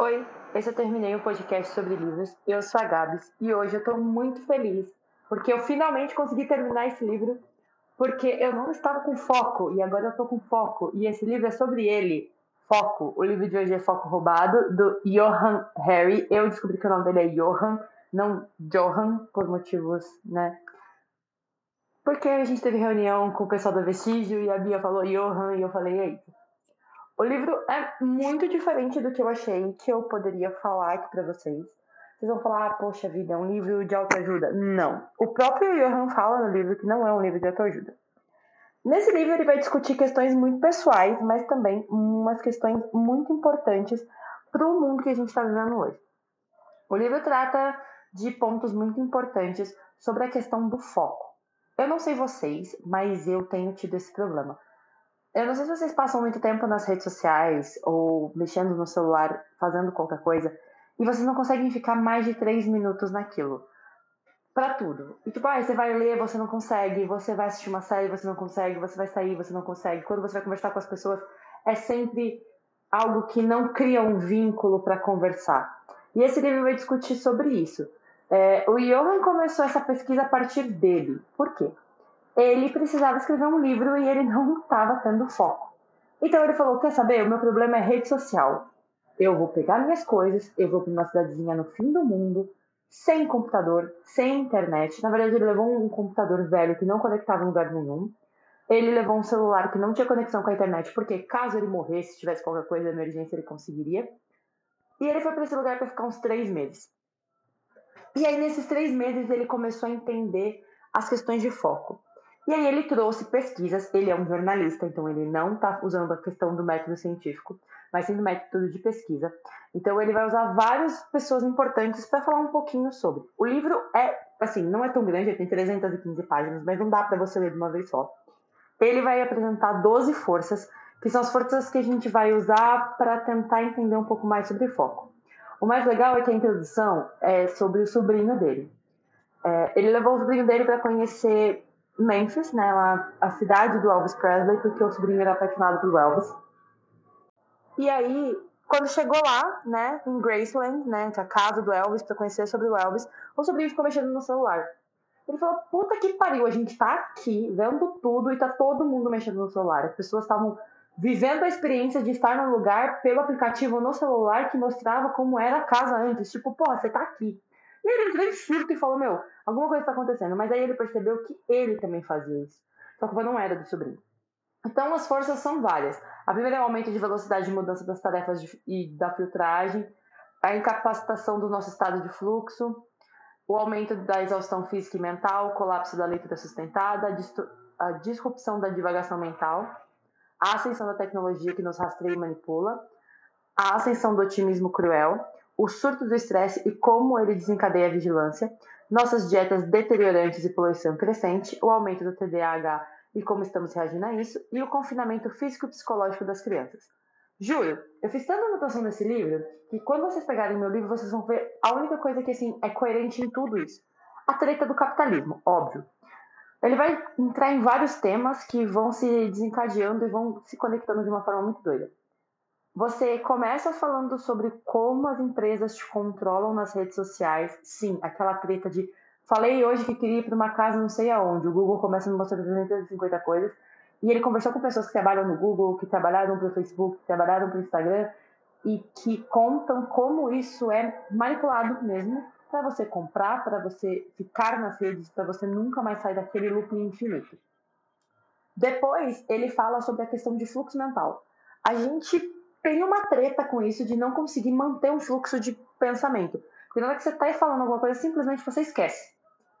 [0.00, 2.32] Oi, esse eu terminei um podcast sobre livros.
[2.46, 4.88] Eu sou a Gabs e hoje eu estou muito feliz
[5.28, 7.36] porque eu finalmente consegui terminar esse livro
[7.96, 11.48] porque eu não estava com foco e agora eu estou com foco e esse livro
[11.48, 12.30] é sobre ele.
[12.68, 13.12] Foco.
[13.16, 16.28] O livro de hoje é Foco Roubado do Johan Harry.
[16.30, 17.80] Eu descobri que o nome dele é Johan,
[18.12, 20.56] não Johan, por motivos, né?
[22.04, 25.56] Porque a gente teve reunião com o pessoal da Vestígio e a Bia falou Johan
[25.56, 26.20] e eu falei, ei,
[27.18, 31.24] o livro é muito diferente do que eu achei que eu poderia falar aqui para
[31.24, 31.66] vocês.
[32.18, 34.52] Vocês vão falar, ah, poxa vida, é um livro de autoajuda.
[34.52, 35.04] Não.
[35.18, 37.94] O próprio Johan fala no livro que não é um livro de autoajuda.
[38.84, 44.00] Nesse livro ele vai discutir questões muito pessoais, mas também umas questões muito importantes
[44.52, 45.98] para o mundo que a gente está vivendo hoje.
[46.88, 47.76] O livro trata
[48.14, 51.26] de pontos muito importantes sobre a questão do foco.
[51.76, 54.58] Eu não sei vocês, mas eu tenho tido esse problema.
[55.34, 59.44] Eu não sei se vocês passam muito tempo nas redes sociais ou mexendo no celular,
[59.60, 60.56] fazendo qualquer coisa,
[60.98, 63.64] e vocês não conseguem ficar mais de três minutos naquilo.
[64.52, 65.16] Para tudo.
[65.24, 68.26] E tipo, ah, você vai ler, você não consegue, você vai assistir uma série, você
[68.26, 70.02] não consegue, você vai sair, você não consegue.
[70.02, 71.20] Quando você vai conversar com as pessoas,
[71.64, 72.42] é sempre
[72.90, 75.78] algo que não cria um vínculo para conversar.
[76.14, 77.88] E esse livro vai discutir sobre isso.
[78.30, 81.20] É, o Johan começou essa pesquisa a partir dele.
[81.36, 81.70] Por quê?
[82.38, 85.74] Ele precisava escrever um livro e ele não estava tendo foco.
[86.22, 87.24] Então ele falou: Quer saber?
[87.24, 88.68] O meu problema é rede social.
[89.18, 92.48] Eu vou pegar minhas coisas, eu vou para uma cidadezinha no fim do mundo,
[92.88, 95.02] sem computador, sem internet.
[95.02, 98.12] Na verdade, ele levou um computador velho que não conectava em lugar nenhum.
[98.70, 102.12] Ele levou um celular que não tinha conexão com a internet, porque caso ele morresse,
[102.12, 104.08] se tivesse qualquer coisa de emergência, ele conseguiria.
[105.00, 106.88] E ele foi para esse lugar para ficar uns três meses.
[108.14, 112.00] E aí, nesses três meses, ele começou a entender as questões de foco.
[112.48, 116.16] E aí ele trouxe pesquisas, ele é um jornalista, então ele não está usando a
[116.16, 117.60] questão do método científico,
[117.92, 119.30] mas sim do método de pesquisa.
[119.74, 123.22] Então ele vai usar várias pessoas importantes para falar um pouquinho sobre.
[123.36, 127.18] O livro é, assim, não é tão grande, tem 315 páginas, mas não dá para
[127.18, 128.10] você ler de uma vez só.
[128.80, 130.70] Ele vai apresentar 12 forças,
[131.02, 134.48] que são as forças que a gente vai usar para tentar entender um pouco mais
[134.48, 135.12] sobre foco.
[135.60, 138.72] O mais legal é que a introdução é sobre o sobrinho dele.
[139.44, 141.67] É, ele levou o sobrinho dele para conhecer
[141.98, 146.34] Memphis, né, lá, a cidade do Elvis Presley, porque o sobrinho era apaixonado pelo Elvis.
[147.76, 148.36] E aí,
[148.66, 152.46] quando chegou lá, né, em Graceland, né, que é a casa do Elvis, para conhecer
[152.46, 154.66] sobre o Elvis, o sobrinho ficou mexendo no celular.
[155.28, 159.10] Ele falou: Puta que pariu, a gente tá aqui vendo tudo e tá todo mundo
[159.10, 159.84] mexendo no celular.
[159.84, 160.58] As pessoas estavam
[160.96, 165.58] vivendo a experiência de estar no lugar pelo aplicativo no celular que mostrava como era
[165.58, 166.32] a casa antes.
[166.32, 167.40] Tipo, pô, você tá aqui.
[167.88, 170.36] E ele entrou em surto e falou: Meu, alguma coisa está acontecendo.
[170.36, 172.60] Mas aí ele percebeu que ele também fazia isso.
[173.00, 173.98] Só que a culpa não era do sobrinho.
[174.66, 175.98] Então, as forças são várias.
[176.26, 179.88] A primeira é o aumento de velocidade de mudança das tarefas de, e da filtragem,
[180.42, 182.76] a incapacitação do nosso estado de fluxo,
[183.46, 188.60] o aumento da exaustão física e mental, o colapso da leitura sustentada, a, a disrupção
[188.60, 189.66] da divagação mental,
[190.38, 192.78] a ascensão da tecnologia que nos rastreia e manipula,
[193.56, 195.24] a ascensão do otimismo cruel,
[195.58, 198.48] o surto do estresse e como ele desencadeia a vigilância,
[198.88, 204.14] nossas dietas deteriorantes e poluição crescente, o aumento do TDAH e como estamos reagindo a
[204.14, 206.84] isso, e o confinamento físico e psicológico das crianças.
[207.40, 211.26] Juro, eu fiz tanta anotação nesse livro que quando vocês pegarem meu livro, vocês vão
[211.26, 213.80] ver a única coisa que assim é coerente em tudo isso.
[214.28, 215.84] A treta do capitalismo, óbvio.
[216.62, 221.08] Ele vai entrar em vários temas que vão se desencadeando e vão se conectando de
[221.08, 221.90] uma forma muito doida.
[222.78, 227.58] Você começa falando sobre como as empresas te controlam nas redes sociais.
[227.64, 228.88] Sim, aquela treta de
[229.24, 231.48] falei hoje que queria ir para uma casa não sei aonde.
[231.48, 233.52] O Google começa a me mostrar 350 coisas.
[234.00, 237.04] E ele conversou com pessoas que trabalham no Google, que trabalharam para o Facebook, que
[237.04, 238.08] trabalharam para o Instagram
[238.64, 244.80] e que contam como isso é manipulado mesmo para você comprar, para você ficar nas
[244.80, 247.36] redes, para você nunca mais sair daquele loop infinito.
[248.56, 251.24] Depois, ele fala sobre a questão de fluxo mental.
[251.64, 252.37] A gente
[252.68, 256.38] tem uma treta com isso de não conseguir manter um fluxo de pensamento.
[256.66, 259.10] Porque na hora que você está falando alguma coisa, simplesmente você esquece.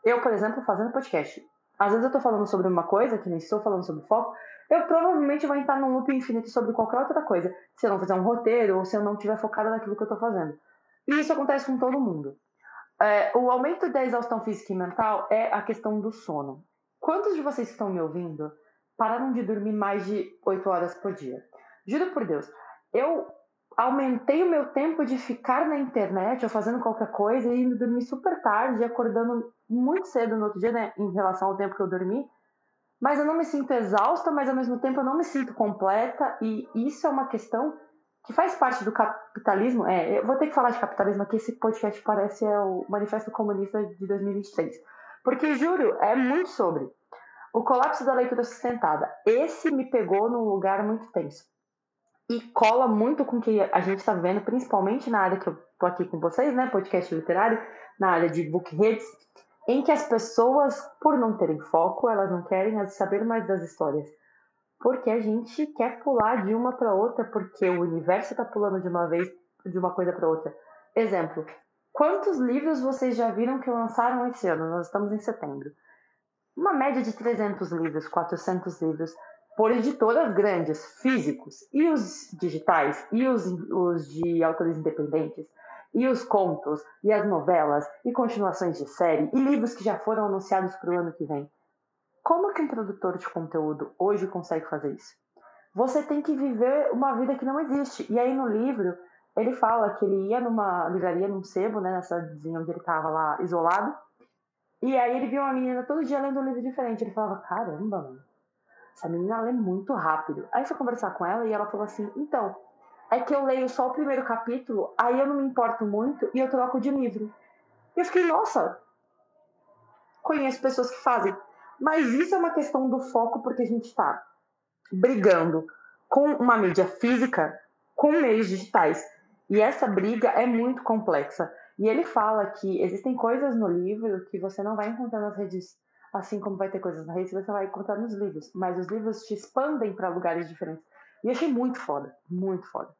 [0.04, 1.42] Eu, por exemplo, fazendo podcast.
[1.78, 4.34] Às vezes eu estou falando sobre uma coisa, que nem estou falando sobre foco,
[4.68, 7.50] eu provavelmente vou entrar num loop infinito sobre qualquer outra coisa.
[7.78, 10.06] Se eu não fizer um roteiro ou se eu não estiver focada naquilo que eu
[10.06, 10.58] estou fazendo.
[11.06, 12.36] E isso acontece com todo mundo.
[13.00, 16.62] É, o aumento da exaustão física e mental é a questão do sono.
[17.00, 18.52] Quantos de vocês que estão me ouvindo
[18.98, 21.42] pararam de dormir mais de 8 horas por dia?
[21.86, 22.46] Juro por Deus,
[22.92, 23.26] eu
[23.76, 28.02] aumentei o meu tempo de ficar na internet ou fazendo qualquer coisa e indo dormir
[28.02, 31.88] super tarde acordando muito cedo no outro dia, né, em relação ao tempo que eu
[31.88, 32.26] dormi.
[33.00, 36.36] Mas eu não me sinto exausta, mas ao mesmo tempo eu não me sinto completa
[36.42, 37.78] e isso é uma questão
[38.24, 39.86] que faz parte do capitalismo.
[39.86, 43.30] É, eu vou ter que falar de capitalismo aqui, esse podcast parece é o Manifesto
[43.30, 44.74] Comunista de 2023.
[45.22, 46.90] Porque, juro, é muito sobre
[47.54, 49.10] o colapso da leitura sustentada.
[49.24, 51.44] Esse me pegou num lugar muito tenso.
[52.28, 55.56] E cola muito com o que a gente está vendo, principalmente na área que eu
[55.78, 56.68] tô aqui com vocês, né?
[56.68, 57.58] Podcast literário,
[57.98, 59.04] na área de book reads,
[59.66, 64.06] em que as pessoas, por não terem foco, elas não querem saber mais das histórias.
[64.78, 68.88] Porque a gente quer pular de uma para outra, porque o universo está pulando de
[68.88, 69.28] uma vez,
[69.64, 70.54] de uma coisa para outra.
[70.94, 71.46] Exemplo,
[71.92, 74.68] quantos livros vocês já viram que lançaram esse ano?
[74.70, 75.70] Nós estamos em setembro
[76.58, 79.14] uma média de 300 livros, 400 livros
[79.58, 85.44] por editoras grandes, físicos, e os digitais, e os, os de autores independentes,
[85.92, 90.26] e os contos, e as novelas, e continuações de série, e livros que já foram
[90.26, 91.50] anunciados para o ano que vem.
[92.22, 95.12] Como que um produtor de conteúdo hoje consegue fazer isso?
[95.74, 98.06] Você tem que viver uma vida que não existe.
[98.12, 98.96] E aí no livro,
[99.36, 103.08] ele fala que ele ia numa livraria, num sebo, né, nessa vizinha onde ele estava
[103.08, 103.92] lá isolado,
[104.80, 107.02] e aí ele viu uma menina todo dia lendo um livro diferente.
[107.02, 108.27] Ele falava, caramba, mano,
[108.98, 110.48] essa menina lê muito rápido.
[110.52, 112.54] Aí foi conversar com ela e ela falou assim, então,
[113.10, 116.40] é que eu leio só o primeiro capítulo, aí eu não me importo muito e
[116.40, 117.32] eu troco de livro.
[117.96, 118.78] E eu fiquei, nossa,
[120.20, 121.34] conheço pessoas que fazem.
[121.80, 124.20] Mas isso é uma questão do foco porque a gente está
[124.92, 125.64] brigando
[126.08, 127.56] com uma mídia física
[127.94, 129.02] com meios digitais.
[129.48, 131.52] E essa briga é muito complexa.
[131.78, 135.78] E ele fala que existem coisas no livro que você não vai encontrar nas redes,
[136.12, 138.50] assim como vai ter coisas na rede, você vai encontrar nos livros.
[138.54, 140.84] Mas os livros te expandem para lugares diferentes.
[141.24, 142.90] E achei muito foda, muito foda.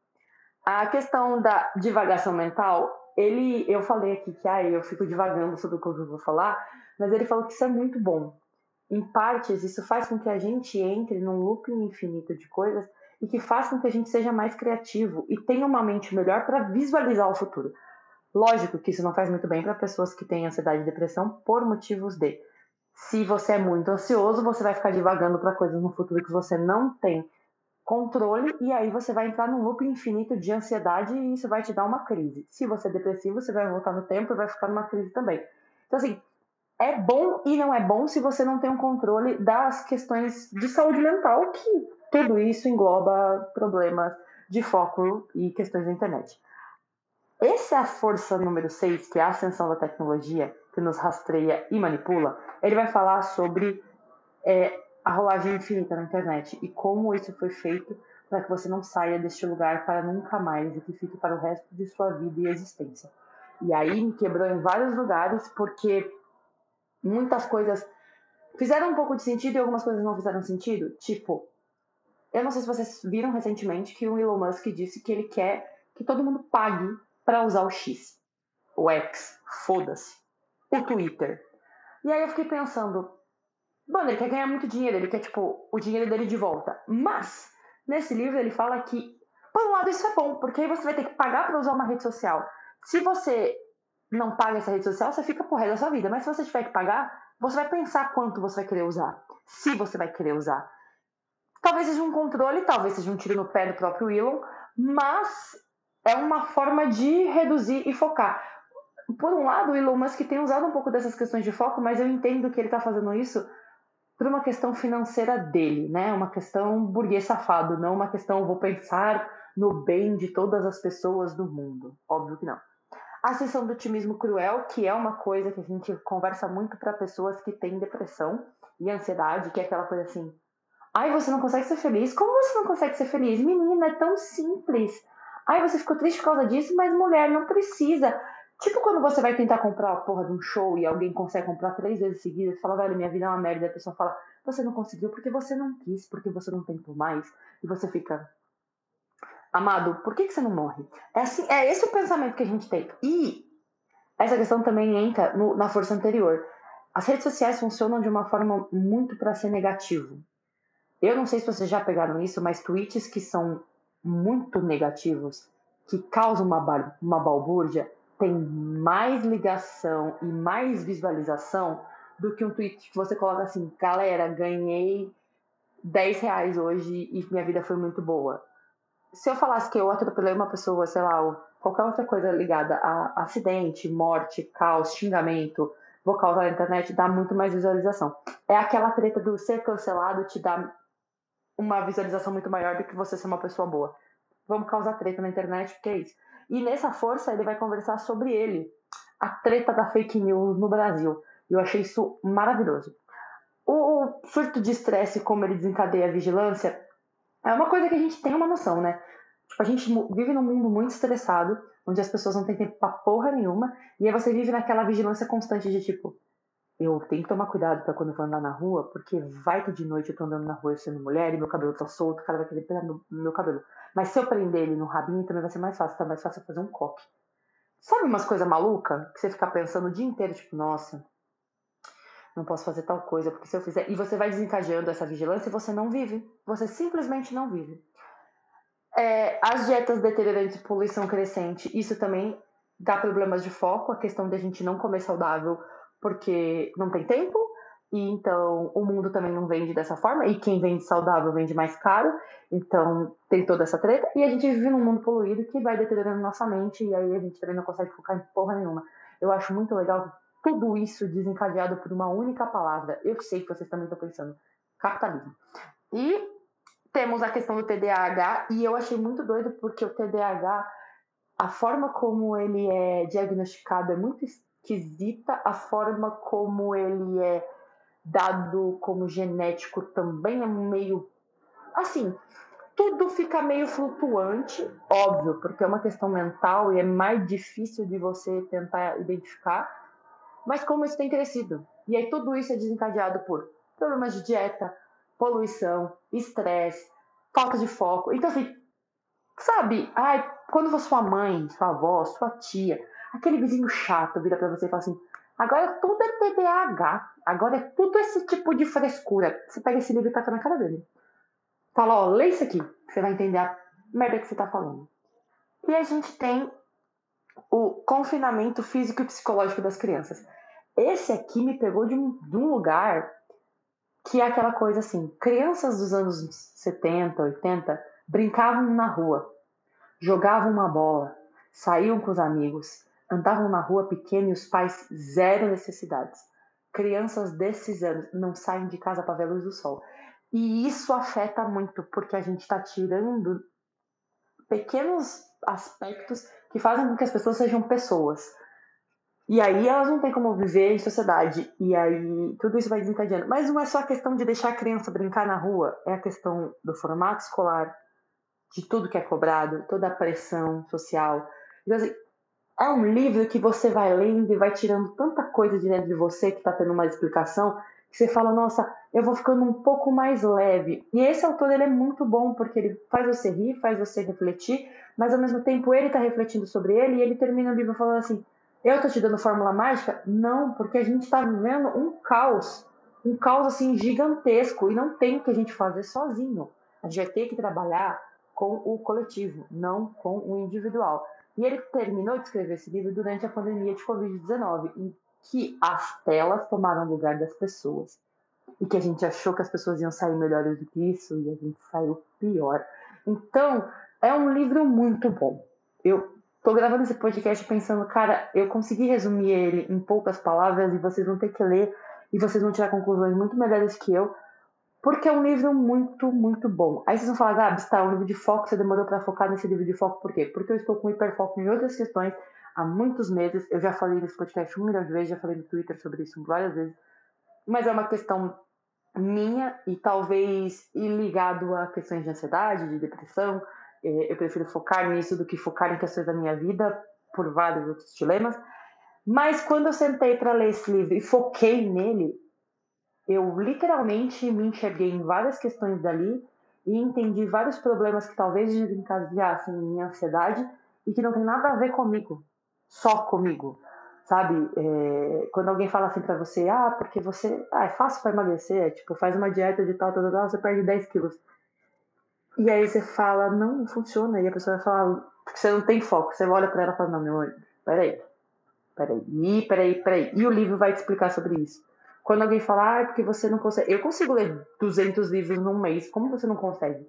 [0.67, 5.77] A questão da divagação mental, ele, eu falei aqui que ah, eu fico divagando sobre
[5.77, 6.59] o que eu vou falar,
[6.99, 8.37] mas ele falou que isso é muito bom.
[8.91, 12.89] Em partes, isso faz com que a gente entre num looping infinito de coisas
[13.21, 16.47] e que faz com que a gente seja mais criativo e tenha uma mente melhor
[16.47, 17.73] para visualizar o futuro.
[18.35, 21.65] Lógico que isso não faz muito bem para pessoas que têm ansiedade e depressão por
[21.65, 22.39] motivos de.
[23.07, 26.59] Se você é muito ansioso, você vai ficar divagando para coisas no futuro que você
[26.59, 27.25] não tem
[27.85, 31.73] controle e aí você vai entrar num loop infinito de ansiedade e isso vai te
[31.73, 32.47] dar uma crise.
[32.51, 35.41] Se você é depressivo, você vai voltar no tempo e vai ficar numa crise também.
[35.87, 36.21] Então assim,
[36.79, 40.69] é bom e não é bom se você não tem um controle das questões de
[40.69, 44.13] saúde mental, que tudo isso engloba problemas
[44.51, 46.39] de foco e questões da internet.
[47.41, 51.67] Essa é a força número 6, que é a ascensão da tecnologia, que nos rastreia
[51.73, 52.39] e manipula.
[52.63, 53.83] Ele vai falar sobre
[54.45, 57.99] é, a rolagem infinita na internet e como isso foi feito
[58.31, 61.41] para que você não saia deste lugar para nunca mais e que fique para o
[61.41, 63.11] resto de sua vida e existência.
[63.61, 66.09] E aí me quebrou em vários lugares porque
[67.03, 67.85] muitas coisas
[68.57, 70.91] fizeram um pouco de sentido e algumas coisas não fizeram sentido.
[71.01, 71.49] Tipo,
[72.33, 75.69] eu não sei se vocês viram recentemente que o Elon Musk disse que ele quer
[75.97, 76.89] que todo mundo pague
[77.25, 78.17] para usar o X,
[78.77, 79.37] o X,
[79.67, 80.28] foda-se,
[80.71, 81.41] o Twitter.
[82.05, 83.11] E aí eu fiquei pensando,
[83.89, 86.81] mano, ele quer ganhar muito dinheiro, ele quer, tipo, o dinheiro dele de volta.
[86.87, 87.51] Mas,
[87.87, 89.17] nesse livro ele fala que,
[89.53, 91.73] por um lado, isso é bom, porque aí você vai ter que pagar para usar
[91.73, 92.49] uma rede social.
[92.85, 93.57] Se você
[94.11, 96.09] não paga essa rede social, você fica por resto da sua vida.
[96.09, 99.23] Mas se você tiver que pagar, você vai pensar quanto você vai querer usar.
[99.47, 100.71] Se você vai querer usar.
[101.61, 104.41] Talvez seja um controle, talvez seja um tiro no pé do próprio Elon,
[104.77, 105.57] mas
[106.07, 108.43] é uma forma de reduzir e focar.
[109.17, 111.99] Por um lado, o Elon Musk tem usado um pouco dessas questões de foco, mas
[111.99, 113.49] eu entendo que ele está fazendo isso
[114.19, 116.13] por uma questão financeira dele, né?
[116.13, 121.35] Uma questão burguês safado, não uma questão vou pensar no bem de todas as pessoas
[121.35, 121.97] do mundo.
[122.09, 122.59] Óbvio que não.
[123.23, 126.93] A sessão do otimismo cruel, que é uma coisa que a gente conversa muito para
[126.93, 128.45] pessoas que têm depressão
[128.81, 130.33] e ansiedade, que é aquela coisa assim:
[130.95, 132.13] ai, você não consegue ser feliz?
[132.13, 133.41] Como você não consegue ser feliz?
[133.41, 134.93] Menina, é tão simples.
[135.49, 138.21] Ai, você ficou triste por causa disso, mas mulher, não precisa.
[138.61, 141.73] Tipo quando você vai tentar comprar a porra de um show e alguém consegue comprar
[141.73, 144.63] três vezes seguidas, você fala, velho, minha vida é uma merda, a pessoa fala, você
[144.65, 147.25] não conseguiu porque você não quis, porque você não tem por mais,
[147.63, 148.29] e você fica,
[149.53, 150.85] amado, por que, que você não morre?
[151.15, 152.91] É, assim, é esse o pensamento que a gente tem.
[153.01, 153.47] E
[154.19, 156.45] essa questão também entra no, na força anterior.
[156.93, 160.19] As redes sociais funcionam de uma forma muito para ser negativo.
[161.01, 163.63] Eu não sei se vocês já pegaram isso, mas tweets que são
[164.03, 165.49] muito negativos
[165.89, 171.81] que causam uma, uma balbúrdia tem mais ligação e mais visualização
[172.19, 175.13] do que um tweet que você coloca assim, galera, ganhei
[175.85, 178.43] 10 reais hoje e minha vida foi muito boa.
[179.13, 183.23] Se eu falasse que eu atropelei uma pessoa, sei lá, qualquer outra coisa ligada a
[183.23, 185.73] acidente, morte, caos, xingamento,
[186.05, 188.15] vou causar na internet, dá muito mais visualização.
[188.49, 190.73] É aquela treta do ser cancelado te dá
[191.57, 193.95] uma visualização muito maior do que você ser uma pessoa boa.
[194.47, 196.15] vamos causar treta na internet, porque é isso.
[196.49, 198.71] E nessa força ele vai conversar sobre ele,
[199.21, 201.21] a treta da fake news no Brasil.
[201.51, 202.95] Eu achei isso maravilhoso.
[203.67, 206.81] O surto de estresse, como ele desencadeia a vigilância,
[207.45, 209.01] é uma coisa que a gente tem uma noção, né?
[209.49, 212.89] Tipo, a gente vive num mundo muito estressado, onde as pessoas não têm tempo pra
[212.89, 216.17] porra nenhuma, e aí você vive naquela vigilância constante de tipo,
[216.79, 219.73] eu tenho que tomar cuidado para quando eu for andar na rua, porque vai que
[219.73, 222.25] de noite eu tô andando na rua sendo mulher e meu cabelo tá solto, o
[222.25, 223.61] cara vai querer pegar meu, meu cabelo.
[223.95, 226.45] Mas se eu prender ele no rabinho, também vai ser mais fácil, tá mais fácil
[226.45, 227.03] fazer um coque.
[227.81, 231.05] Sabe umas coisas malucas que você fica pensando o dia inteiro, tipo, nossa,
[232.37, 233.91] não posso fazer tal coisa, porque se eu fizer.
[233.91, 236.29] E você vai desencadeando essa vigilância e você não vive.
[236.47, 237.83] Você simplesmente não vive.
[238.97, 242.41] É, as dietas deteriorantes poluição crescente, isso também
[242.79, 245.59] dá problemas de foco, a questão de a gente não comer saudável
[246.01, 247.39] porque não tem tempo,
[247.93, 251.77] e então o mundo também não vende dessa forma, e quem vende saudável vende mais
[251.77, 252.13] caro,
[252.51, 256.21] então tem toda essa treta, e a gente vive num mundo poluído que vai deteriorando
[256.21, 258.83] nossa mente, e aí a gente também não consegue focar em porra nenhuma.
[259.21, 263.01] Eu acho muito legal tudo isso desencadeado por uma única palavra.
[263.05, 264.37] Eu sei que vocês também estão pensando,
[264.79, 265.35] capitalismo.
[265.93, 266.39] E
[266.93, 270.71] temos a questão do TDAH, e eu achei muito doido porque o TDAH,
[271.39, 277.58] a forma como ele é diagnosticado é muito esquisita, a forma como ele é
[278.11, 281.09] dado como genético também é meio
[281.75, 282.15] assim,
[282.77, 287.99] tudo fica meio flutuante, óbvio, porque é uma questão mental e é mais difícil de
[287.99, 289.69] você tentar identificar,
[290.47, 291.67] mas como isso tem crescido.
[291.87, 294.75] E aí tudo isso é desencadeado por problemas de dieta,
[295.19, 296.89] poluição, estresse,
[297.35, 298.13] falta de foco.
[298.13, 298.55] Então, assim,
[299.39, 302.79] sabe, ai, quando sua mãe, sua avó, sua tia,
[303.13, 304.99] aquele vizinho chato vira para você e fala assim:
[305.39, 309.39] agora tudo é TDAH, agora é tudo esse tipo de frescura.
[309.49, 310.85] Você pega esse livro e taca na cara dele.
[311.75, 313.57] Fala, ó, lê isso aqui, você vai entender a
[313.95, 314.89] merda que você tá falando.
[315.67, 316.51] E a gente tem
[317.51, 320.27] o confinamento físico e psicológico das crianças.
[320.77, 323.11] Esse aqui me pegou de um, de um lugar
[324.11, 326.17] que é aquela coisa assim: crianças dos anos
[326.57, 329.29] 70, 80 brincavam na rua,
[330.01, 331.15] jogavam uma bola,
[331.53, 336.21] saíam com os amigos, andavam na rua pequena e os pais zero necessidades.
[336.73, 339.83] Crianças desses anos não saem de casa para ver a luz do sol.
[340.33, 343.41] E isso afeta muito, porque a gente está tirando
[344.49, 348.23] pequenos aspectos que fazem com que as pessoas sejam pessoas.
[349.29, 351.53] E aí elas não têm como viver em sociedade.
[351.61, 353.29] E aí tudo isso vai desencadeando.
[353.29, 356.01] Mas não é só a questão de deixar a criança brincar na rua, é a
[356.01, 357.75] questão do formato escolar,
[358.55, 361.29] de tudo que é cobrado, toda a pressão social.
[361.67, 361.95] Então, assim,
[362.61, 365.95] é um livro que você vai lendo e vai tirando tanta coisa de dentro de
[365.95, 367.57] você que está tendo uma explicação
[367.91, 370.87] que você fala, nossa, eu vou ficando um pouco mais leve.
[370.93, 374.69] E esse autor ele é muito bom porque ele faz você rir, faz você refletir,
[374.97, 377.99] mas ao mesmo tempo ele está refletindo sobre ele e ele termina o livro falando
[377.99, 378.25] assim:
[378.65, 380.03] eu estou te dando fórmula mágica?
[380.07, 382.67] Não, porque a gente está vivendo um caos,
[383.05, 386.51] um caos assim gigantesco e não tem o que a gente fazer sozinho.
[386.83, 388.01] A gente vai ter que trabalhar
[388.35, 391.05] com o coletivo, não com o individual.
[391.39, 394.97] E ele terminou de escrever esse livro durante a pandemia de Covid-19, em
[395.31, 397.97] que as telas tomaram lugar das pessoas.
[398.61, 401.31] E que a gente achou que as pessoas iam sair melhores do que isso, e
[401.31, 402.67] a gente saiu pior.
[403.07, 403.69] Então,
[404.03, 405.41] é um livro muito bom.
[405.85, 410.79] Eu tô gravando esse podcast pensando, cara, eu consegui resumir ele em poucas palavras e
[410.79, 411.73] vocês vão ter que ler
[412.13, 414.13] e vocês vão tirar conclusões muito melhores que eu,
[414.89, 416.83] porque é um livro muito, muito bom.
[416.87, 419.47] Aí vocês vão falar, Gabi, está um livro de foco, você demorou para focar nesse
[419.47, 420.25] livro de foco, por quê?
[420.25, 422.15] Porque eu estou com hiperfoco em outras questões
[422.57, 423.47] há muitos meses.
[423.51, 426.25] Eu já falei nesse podcast um milhão de vezes, já falei no Twitter sobre isso
[426.25, 426.75] várias vezes.
[427.47, 428.35] Mas é uma questão
[428.97, 433.43] minha e talvez ligado a questões de ansiedade, de depressão.
[433.85, 437.69] É, eu prefiro focar nisso do que focar em questões da minha vida, por vários
[437.69, 438.41] outros dilemas.
[439.07, 442.15] Mas quando eu sentei para ler esse livro e foquei nele,
[443.09, 446.23] eu literalmente me enxerguei em várias questões dali
[446.67, 450.47] e entendi vários problemas que talvez desencadeassem minha ansiedade
[450.87, 452.23] e que não tem nada a ver comigo,
[452.69, 453.59] só comigo,
[454.05, 454.51] sabe?
[454.57, 458.63] É, quando alguém fala assim para você, ah, porque você, ah, é fácil para emagrecer,
[458.63, 461.19] é, tipo, faz uma dieta de tal, tal, tal, você perde 10 quilos.
[462.37, 465.63] E aí você fala, não, não funciona, e a pessoa vai falar, porque você não
[465.63, 467.33] tem foco, você olha para ela e fala, não, meu,
[467.65, 468.01] peraí,
[468.77, 471.68] peraí, peraí, peraí, e o livro vai te explicar sobre isso.
[472.09, 473.71] Quando alguém fala, ah, é porque você não consegue.
[473.71, 475.91] Eu consigo ler 200 livros num mês.
[475.91, 476.89] Como você não consegue?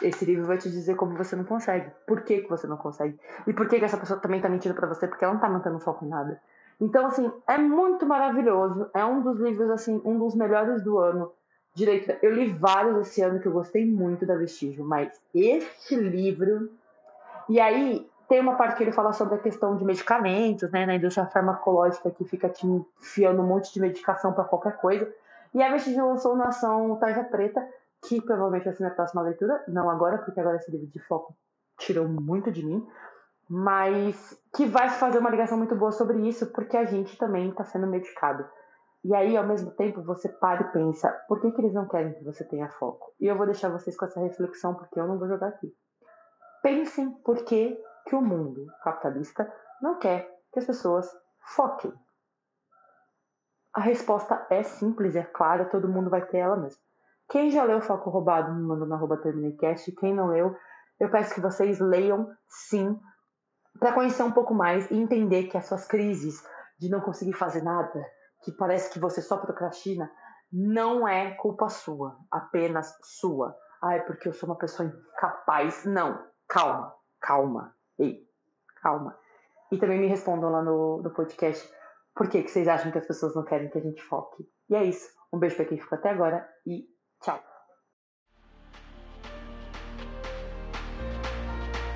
[0.00, 1.90] Esse livro vai te dizer como você não consegue.
[2.06, 3.18] Por que, que você não consegue?
[3.44, 5.08] E por que, que essa pessoa também tá mentindo para você?
[5.08, 6.40] Porque ela não tá mantendo foco em nada.
[6.80, 8.88] Então, assim, é muito maravilhoso.
[8.94, 11.32] É um dos livros, assim, um dos melhores do ano
[11.76, 12.20] leitura.
[12.22, 16.70] Eu li vários esse ano que eu gostei muito da Vestígio, mas este livro.
[17.48, 20.96] E aí tem uma parte que ele fala sobre a questão de medicamentos, né, na
[20.96, 25.10] indústria farmacológica que fica te enfiando um monte de medicação para qualquer coisa.
[25.54, 27.66] E a Vestígio lançou uma ação Tarja Preta,
[28.06, 31.34] que provavelmente vai ser minha próxima leitura, não agora, porque agora esse livro de foco
[31.78, 32.86] tirou muito de mim,
[33.48, 37.64] mas que vai fazer uma ligação muito boa sobre isso, porque a gente também está
[37.64, 38.44] sendo medicado.
[39.04, 42.12] E aí, ao mesmo tempo, você para e pensa, por que, que eles não querem
[42.12, 43.14] que você tenha foco?
[43.18, 45.72] E eu vou deixar vocês com essa reflexão, porque eu não vou jogar aqui.
[46.62, 51.06] Pensem por que, que o mundo capitalista não quer que as pessoas
[51.54, 51.92] foquem.
[53.74, 56.80] A resposta é simples, é clara, todo mundo vai ter ela mesmo.
[57.28, 59.92] Quem já leu Foco Roubado me mandou na arroba Terminecast.
[59.92, 60.56] Quem não leu,
[60.98, 62.98] eu peço que vocês leiam sim,
[63.78, 66.42] para conhecer um pouco mais e entender que as suas crises
[66.80, 68.04] de não conseguir fazer nada,
[68.42, 70.10] que parece que você só procrastina,
[70.50, 73.54] não é culpa sua, apenas sua.
[73.82, 75.84] Ah, é porque eu sou uma pessoa incapaz.
[75.84, 78.26] Não, calma, calma, ei,
[78.82, 79.18] calma.
[79.70, 81.68] E também me respondam lá no, no podcast
[82.14, 84.48] por que, que vocês acham que as pessoas não querem que a gente foque.
[84.68, 85.08] E é isso.
[85.32, 86.86] Um beijo para quem ficou até agora e
[87.22, 87.47] tchau.